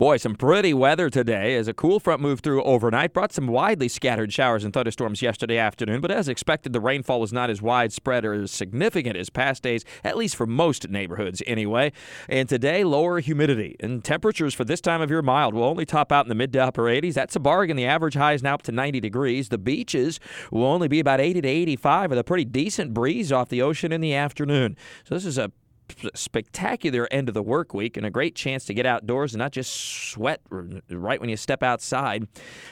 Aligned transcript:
Boy, 0.00 0.16
some 0.16 0.34
pretty 0.34 0.72
weather 0.72 1.10
today 1.10 1.54
as 1.56 1.68
a 1.68 1.74
cool 1.74 2.00
front 2.00 2.22
moved 2.22 2.42
through 2.42 2.62
overnight. 2.62 3.12
Brought 3.12 3.34
some 3.34 3.46
widely 3.46 3.86
scattered 3.86 4.32
showers 4.32 4.64
and 4.64 4.72
thunderstorms 4.72 5.20
yesterday 5.20 5.58
afternoon, 5.58 6.00
but 6.00 6.10
as 6.10 6.26
expected, 6.26 6.72
the 6.72 6.80
rainfall 6.80 7.20
was 7.20 7.34
not 7.34 7.50
as 7.50 7.60
widespread 7.60 8.24
or 8.24 8.32
as 8.32 8.50
significant 8.50 9.18
as 9.18 9.28
past 9.28 9.62
days, 9.62 9.84
at 10.02 10.16
least 10.16 10.36
for 10.36 10.46
most 10.46 10.88
neighborhoods 10.88 11.42
anyway. 11.46 11.92
And 12.30 12.48
today, 12.48 12.82
lower 12.82 13.20
humidity 13.20 13.76
and 13.78 14.02
temperatures 14.02 14.54
for 14.54 14.64
this 14.64 14.80
time 14.80 15.02
of 15.02 15.10
year 15.10 15.20
mild 15.20 15.52
will 15.52 15.64
only 15.64 15.84
top 15.84 16.12
out 16.12 16.24
in 16.24 16.30
the 16.30 16.34
mid 16.34 16.54
to 16.54 16.60
upper 16.60 16.84
80s. 16.84 17.12
That's 17.12 17.36
a 17.36 17.40
bargain. 17.40 17.76
The 17.76 17.84
average 17.84 18.14
high 18.14 18.32
is 18.32 18.42
now 18.42 18.54
up 18.54 18.62
to 18.62 18.72
90 18.72 19.00
degrees. 19.00 19.50
The 19.50 19.58
beaches 19.58 20.18
will 20.50 20.64
only 20.64 20.88
be 20.88 21.00
about 21.00 21.20
80 21.20 21.42
to 21.42 21.48
85 21.48 22.08
with 22.08 22.18
a 22.18 22.24
pretty 22.24 22.46
decent 22.46 22.94
breeze 22.94 23.30
off 23.30 23.50
the 23.50 23.60
ocean 23.60 23.92
in 23.92 24.00
the 24.00 24.14
afternoon. 24.14 24.78
So 25.04 25.14
this 25.14 25.26
is 25.26 25.36
a 25.36 25.52
spectacular 26.14 27.08
end 27.10 27.28
of 27.28 27.34
the 27.34 27.42
work 27.42 27.74
week 27.74 27.96
and 27.96 28.06
a 28.06 28.10
great 28.10 28.34
chance 28.34 28.64
to 28.66 28.74
get 28.74 28.86
outdoors 28.86 29.34
and 29.34 29.38
not 29.38 29.52
just 29.52 29.72
sweat 30.10 30.40
right 30.90 31.20
when 31.20 31.28
you 31.28 31.36
step 31.36 31.62
outside. 31.62 32.26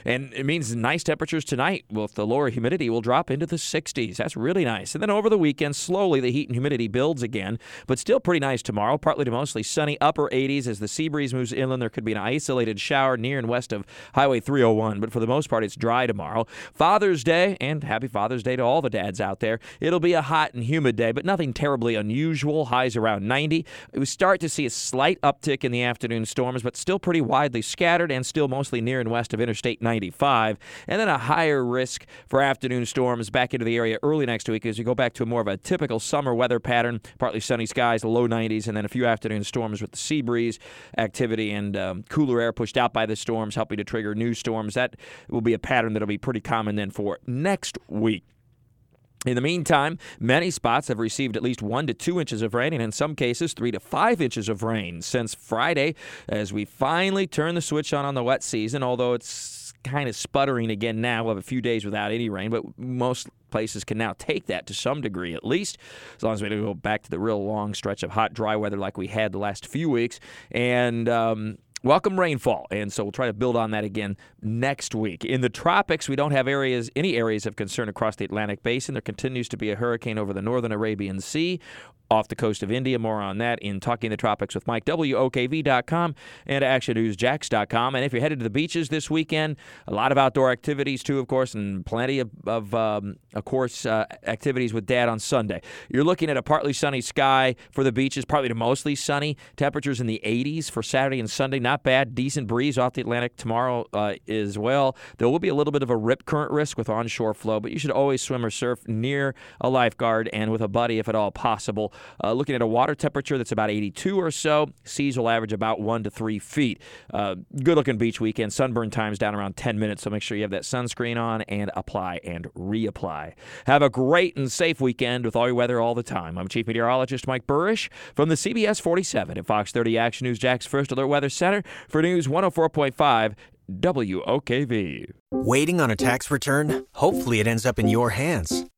And 0.04 0.32
it 0.34 0.44
means 0.44 0.74
nice 0.74 1.02
temperatures 1.02 1.44
tonight 1.44 1.84
with 1.90 2.14
the 2.14 2.26
lower 2.26 2.50
humidity 2.50 2.90
will 2.90 3.00
drop 3.00 3.30
into 3.30 3.46
the 3.46 3.56
60s. 3.56 4.16
That's 4.16 4.36
really 4.36 4.64
nice. 4.64 4.94
And 4.94 5.02
then 5.02 5.10
over 5.10 5.28
the 5.28 5.38
weekend, 5.38 5.76
slowly 5.76 6.20
the 6.20 6.32
heat 6.32 6.48
and 6.48 6.54
humidity 6.54 6.88
builds 6.88 7.22
again, 7.22 7.58
but 7.86 7.98
still 7.98 8.20
pretty 8.20 8.40
nice 8.40 8.62
tomorrow. 8.62 8.98
Partly 8.98 9.24
to 9.24 9.30
mostly 9.30 9.62
sunny 9.62 10.00
upper 10.00 10.28
80s 10.30 10.66
as 10.66 10.78
the 10.78 10.88
sea 10.88 11.08
breeze 11.08 11.34
moves 11.34 11.52
inland. 11.52 11.82
There 11.82 11.90
could 11.90 12.04
be 12.04 12.12
an 12.12 12.18
isolated 12.18 12.80
shower 12.80 13.16
near 13.16 13.38
and 13.38 13.48
west 13.48 13.72
of 13.72 13.84
Highway 14.14 14.40
301, 14.40 15.00
but 15.00 15.12
for 15.12 15.20
the 15.20 15.26
most 15.26 15.48
part, 15.48 15.64
it's 15.64 15.76
dry 15.76 16.06
tomorrow. 16.06 16.46
Father's 16.74 17.24
Day, 17.24 17.56
and 17.60 17.82
happy 17.82 18.08
Father's 18.08 18.42
Day 18.42 18.56
to 18.56 18.62
all 18.62 18.82
the 18.82 18.90
dads 18.90 19.20
out 19.20 19.40
there. 19.40 19.58
It'll 19.80 20.00
be 20.00 20.12
a 20.12 20.22
hot 20.22 20.54
and 20.54 20.64
humid 20.64 20.96
day, 20.96 21.12
but 21.12 21.24
nothing 21.24 21.52
terribly 21.52 21.94
unusual. 21.94 22.66
Highs 22.66 22.96
around 22.96 23.07
around 23.08 23.26
90. 23.26 23.64
We 23.94 24.06
start 24.06 24.40
to 24.40 24.48
see 24.48 24.66
a 24.66 24.70
slight 24.70 25.20
uptick 25.22 25.64
in 25.64 25.72
the 25.72 25.82
afternoon 25.82 26.26
storms, 26.26 26.62
but 26.62 26.76
still 26.76 26.98
pretty 26.98 27.20
widely 27.20 27.62
scattered 27.62 28.12
and 28.12 28.24
still 28.24 28.48
mostly 28.48 28.80
near 28.80 29.00
and 29.00 29.10
west 29.10 29.32
of 29.32 29.40
Interstate 29.40 29.80
95. 29.80 30.58
And 30.86 31.00
then 31.00 31.08
a 31.08 31.18
higher 31.18 31.64
risk 31.64 32.06
for 32.28 32.42
afternoon 32.42 32.86
storms 32.86 33.30
back 33.30 33.54
into 33.54 33.64
the 33.64 33.76
area 33.76 33.98
early 34.02 34.26
next 34.26 34.48
week 34.48 34.66
as 34.66 34.78
we 34.78 34.84
go 34.84 34.94
back 34.94 35.14
to 35.14 35.26
more 35.26 35.40
of 35.40 35.48
a 35.48 35.56
typical 35.56 36.00
summer 36.00 36.34
weather 36.34 36.60
pattern. 36.60 37.00
Partly 37.18 37.40
sunny 37.40 37.66
skies, 37.66 38.04
low 38.04 38.28
90s, 38.28 38.68
and 38.68 38.76
then 38.76 38.84
a 38.84 38.88
few 38.88 39.06
afternoon 39.06 39.44
storms 39.44 39.80
with 39.80 39.92
the 39.92 39.98
sea 39.98 40.20
breeze 40.20 40.58
activity 40.96 41.50
and 41.50 41.76
um, 41.76 42.04
cooler 42.08 42.40
air 42.40 42.52
pushed 42.52 42.76
out 42.76 42.92
by 42.92 43.06
the 43.06 43.16
storms, 43.16 43.54
helping 43.54 43.78
to 43.78 43.84
trigger 43.84 44.14
new 44.14 44.34
storms. 44.34 44.74
That 44.74 44.96
will 45.28 45.40
be 45.40 45.54
a 45.54 45.58
pattern 45.58 45.94
that'll 45.94 46.06
be 46.06 46.18
pretty 46.18 46.40
common 46.40 46.76
then 46.76 46.90
for 46.90 47.18
next 47.26 47.78
week. 47.88 48.24
In 49.26 49.34
the 49.34 49.40
meantime, 49.40 49.98
many 50.20 50.50
spots 50.50 50.88
have 50.88 50.98
received 50.98 51.36
at 51.36 51.42
least 51.42 51.60
one 51.60 51.86
to 51.88 51.94
two 51.94 52.20
inches 52.20 52.40
of 52.42 52.54
rain, 52.54 52.72
and 52.72 52.82
in 52.82 52.92
some 52.92 53.14
cases, 53.14 53.52
three 53.52 53.72
to 53.72 53.80
five 53.80 54.20
inches 54.20 54.48
of 54.48 54.62
rain 54.62 55.02
since 55.02 55.34
Friday, 55.34 55.94
as 56.28 56.52
we 56.52 56.64
finally 56.64 57.26
turn 57.26 57.54
the 57.54 57.60
switch 57.60 57.92
on 57.92 58.04
on 58.04 58.14
the 58.14 58.22
wet 58.22 58.42
season. 58.42 58.82
Although 58.82 59.14
it's 59.14 59.58
kind 59.84 60.08
of 60.08 60.16
sputtering 60.16 60.70
again 60.70 61.00
now. 61.00 61.24
We'll 61.24 61.34
have 61.34 61.44
a 61.44 61.46
few 61.46 61.60
days 61.60 61.84
without 61.84 62.10
any 62.10 62.28
rain, 62.28 62.50
but 62.50 62.64
most 62.78 63.28
places 63.50 63.84
can 63.84 63.96
now 63.96 64.14
take 64.18 64.46
that 64.46 64.66
to 64.66 64.74
some 64.74 65.00
degree 65.00 65.34
at 65.34 65.44
least, 65.44 65.78
as 66.16 66.22
long 66.22 66.34
as 66.34 66.42
we 66.42 66.48
don't 66.48 66.62
go 66.62 66.74
back 66.74 67.02
to 67.04 67.10
the 67.10 67.18
real 67.18 67.44
long 67.44 67.74
stretch 67.74 68.02
of 68.02 68.10
hot, 68.10 68.34
dry 68.34 68.56
weather 68.56 68.76
like 68.76 68.98
we 68.98 69.06
had 69.06 69.32
the 69.32 69.38
last 69.38 69.66
few 69.66 69.88
weeks. 69.88 70.20
And, 70.50 71.08
um, 71.08 71.58
welcome 71.82 72.18
rainfall 72.18 72.66
and 72.70 72.92
so 72.92 73.04
we'll 73.04 73.12
try 73.12 73.26
to 73.26 73.32
build 73.32 73.56
on 73.56 73.70
that 73.70 73.84
again 73.84 74.16
next 74.42 74.94
week. 74.94 75.24
In 75.24 75.40
the 75.40 75.48
tropics 75.48 76.08
we 76.08 76.16
don't 76.16 76.32
have 76.32 76.48
areas 76.48 76.90
any 76.96 77.16
areas 77.16 77.46
of 77.46 77.56
concern 77.56 77.88
across 77.88 78.16
the 78.16 78.24
atlantic 78.24 78.62
basin. 78.62 78.94
There 78.94 79.00
continues 79.00 79.48
to 79.50 79.56
be 79.56 79.70
a 79.70 79.76
hurricane 79.76 80.18
over 80.18 80.32
the 80.32 80.42
northern 80.42 80.72
arabian 80.72 81.20
sea 81.20 81.60
off 82.10 82.28
the 82.28 82.36
coast 82.36 82.62
of 82.62 82.70
India. 82.70 82.98
More 82.98 83.20
on 83.20 83.38
that 83.38 83.58
in 83.60 83.80
Talking 83.80 84.10
the 84.10 84.16
Tropics 84.16 84.54
with 84.54 84.66
Mike, 84.66 84.84
WOKV.com 84.84 86.14
and 86.46 86.64
ActionNewsJax.com. 86.64 87.94
And 87.94 88.04
if 88.04 88.12
you're 88.12 88.22
headed 88.22 88.38
to 88.40 88.42
the 88.42 88.50
beaches 88.50 88.88
this 88.88 89.10
weekend, 89.10 89.56
a 89.86 89.94
lot 89.94 90.12
of 90.12 90.18
outdoor 90.18 90.50
activities 90.50 91.02
too, 91.02 91.18
of 91.18 91.26
course, 91.26 91.54
and 91.54 91.84
plenty 91.84 92.18
of, 92.18 92.30
of, 92.46 92.74
um, 92.74 93.16
of 93.34 93.44
course, 93.44 93.84
uh, 93.84 94.06
activities 94.26 94.72
with 94.72 94.86
Dad 94.86 95.08
on 95.08 95.18
Sunday. 95.18 95.60
You're 95.88 96.04
looking 96.04 96.30
at 96.30 96.36
a 96.36 96.42
partly 96.42 96.72
sunny 96.72 97.00
sky 97.00 97.56
for 97.70 97.84
the 97.84 97.92
beaches, 97.92 98.24
partly 98.24 98.48
to 98.48 98.54
mostly 98.54 98.94
sunny. 98.94 99.36
Temperatures 99.56 100.00
in 100.00 100.06
the 100.06 100.20
80s 100.24 100.70
for 100.70 100.82
Saturday 100.82 101.20
and 101.20 101.30
Sunday. 101.30 101.58
Not 101.58 101.82
bad. 101.82 102.14
Decent 102.14 102.46
breeze 102.46 102.78
off 102.78 102.94
the 102.94 103.00
Atlantic 103.00 103.36
tomorrow 103.36 103.86
uh, 103.92 104.14
as 104.26 104.58
well. 104.58 104.96
There 105.18 105.28
will 105.28 105.38
be 105.38 105.48
a 105.48 105.54
little 105.54 105.72
bit 105.72 105.82
of 105.82 105.90
a 105.90 105.96
rip 105.96 106.24
current 106.24 106.50
risk 106.50 106.78
with 106.78 106.88
onshore 106.88 107.34
flow, 107.34 107.60
but 107.60 107.72
you 107.72 107.78
should 107.78 107.90
always 107.90 108.22
swim 108.22 108.44
or 108.44 108.50
surf 108.50 108.86
near 108.86 109.34
a 109.60 109.68
lifeguard 109.68 110.28
and 110.32 110.50
with 110.50 110.60
a 110.60 110.68
buddy 110.68 110.98
if 110.98 111.08
at 111.08 111.14
all 111.14 111.30
possible. 111.30 111.92
Uh, 112.22 112.32
looking 112.32 112.54
at 112.54 112.62
a 112.62 112.66
water 112.66 112.94
temperature 112.94 113.38
that's 113.38 113.52
about 113.52 113.70
82 113.70 114.18
or 114.18 114.30
so. 114.30 114.70
Seas 114.84 115.18
will 115.18 115.28
average 115.28 115.52
about 115.52 115.80
one 115.80 116.02
to 116.04 116.10
three 116.10 116.38
feet. 116.38 116.80
Uh, 117.12 117.36
good 117.62 117.76
looking 117.76 117.98
beach 117.98 118.20
weekend. 118.20 118.52
Sunburn 118.52 118.90
times 118.90 119.18
down 119.18 119.34
around 119.34 119.56
10 119.56 119.78
minutes, 119.78 120.02
so 120.02 120.10
make 120.10 120.22
sure 120.22 120.36
you 120.36 120.42
have 120.42 120.50
that 120.50 120.62
sunscreen 120.62 121.20
on 121.20 121.42
and 121.42 121.70
apply 121.76 122.20
and 122.24 122.46
reapply. 122.54 123.34
Have 123.66 123.82
a 123.82 123.90
great 123.90 124.36
and 124.36 124.50
safe 124.50 124.80
weekend 124.80 125.24
with 125.24 125.36
all 125.36 125.46
your 125.46 125.54
weather 125.54 125.80
all 125.80 125.94
the 125.94 126.02
time. 126.02 126.38
I'm 126.38 126.48
Chief 126.48 126.66
Meteorologist 126.66 127.26
Mike 127.26 127.46
Buresh 127.46 127.88
from 128.14 128.28
the 128.28 128.34
CBS 128.34 128.80
47 128.80 129.38
at 129.38 129.46
Fox 129.46 129.72
30 129.72 129.98
Action 129.98 130.26
News 130.26 130.38
Jax 130.38 130.66
First 130.66 130.92
Alert 130.92 131.06
Weather 131.06 131.28
Center 131.28 131.62
for 131.88 132.02
News 132.02 132.26
104.5 132.26 133.34
WOKV. 133.70 135.10
Waiting 135.30 135.80
on 135.80 135.90
a 135.90 135.96
tax 135.96 136.30
return? 136.30 136.86
Hopefully, 136.94 137.40
it 137.40 137.46
ends 137.46 137.66
up 137.66 137.78
in 137.78 137.88
your 137.88 138.10
hands 138.10 138.64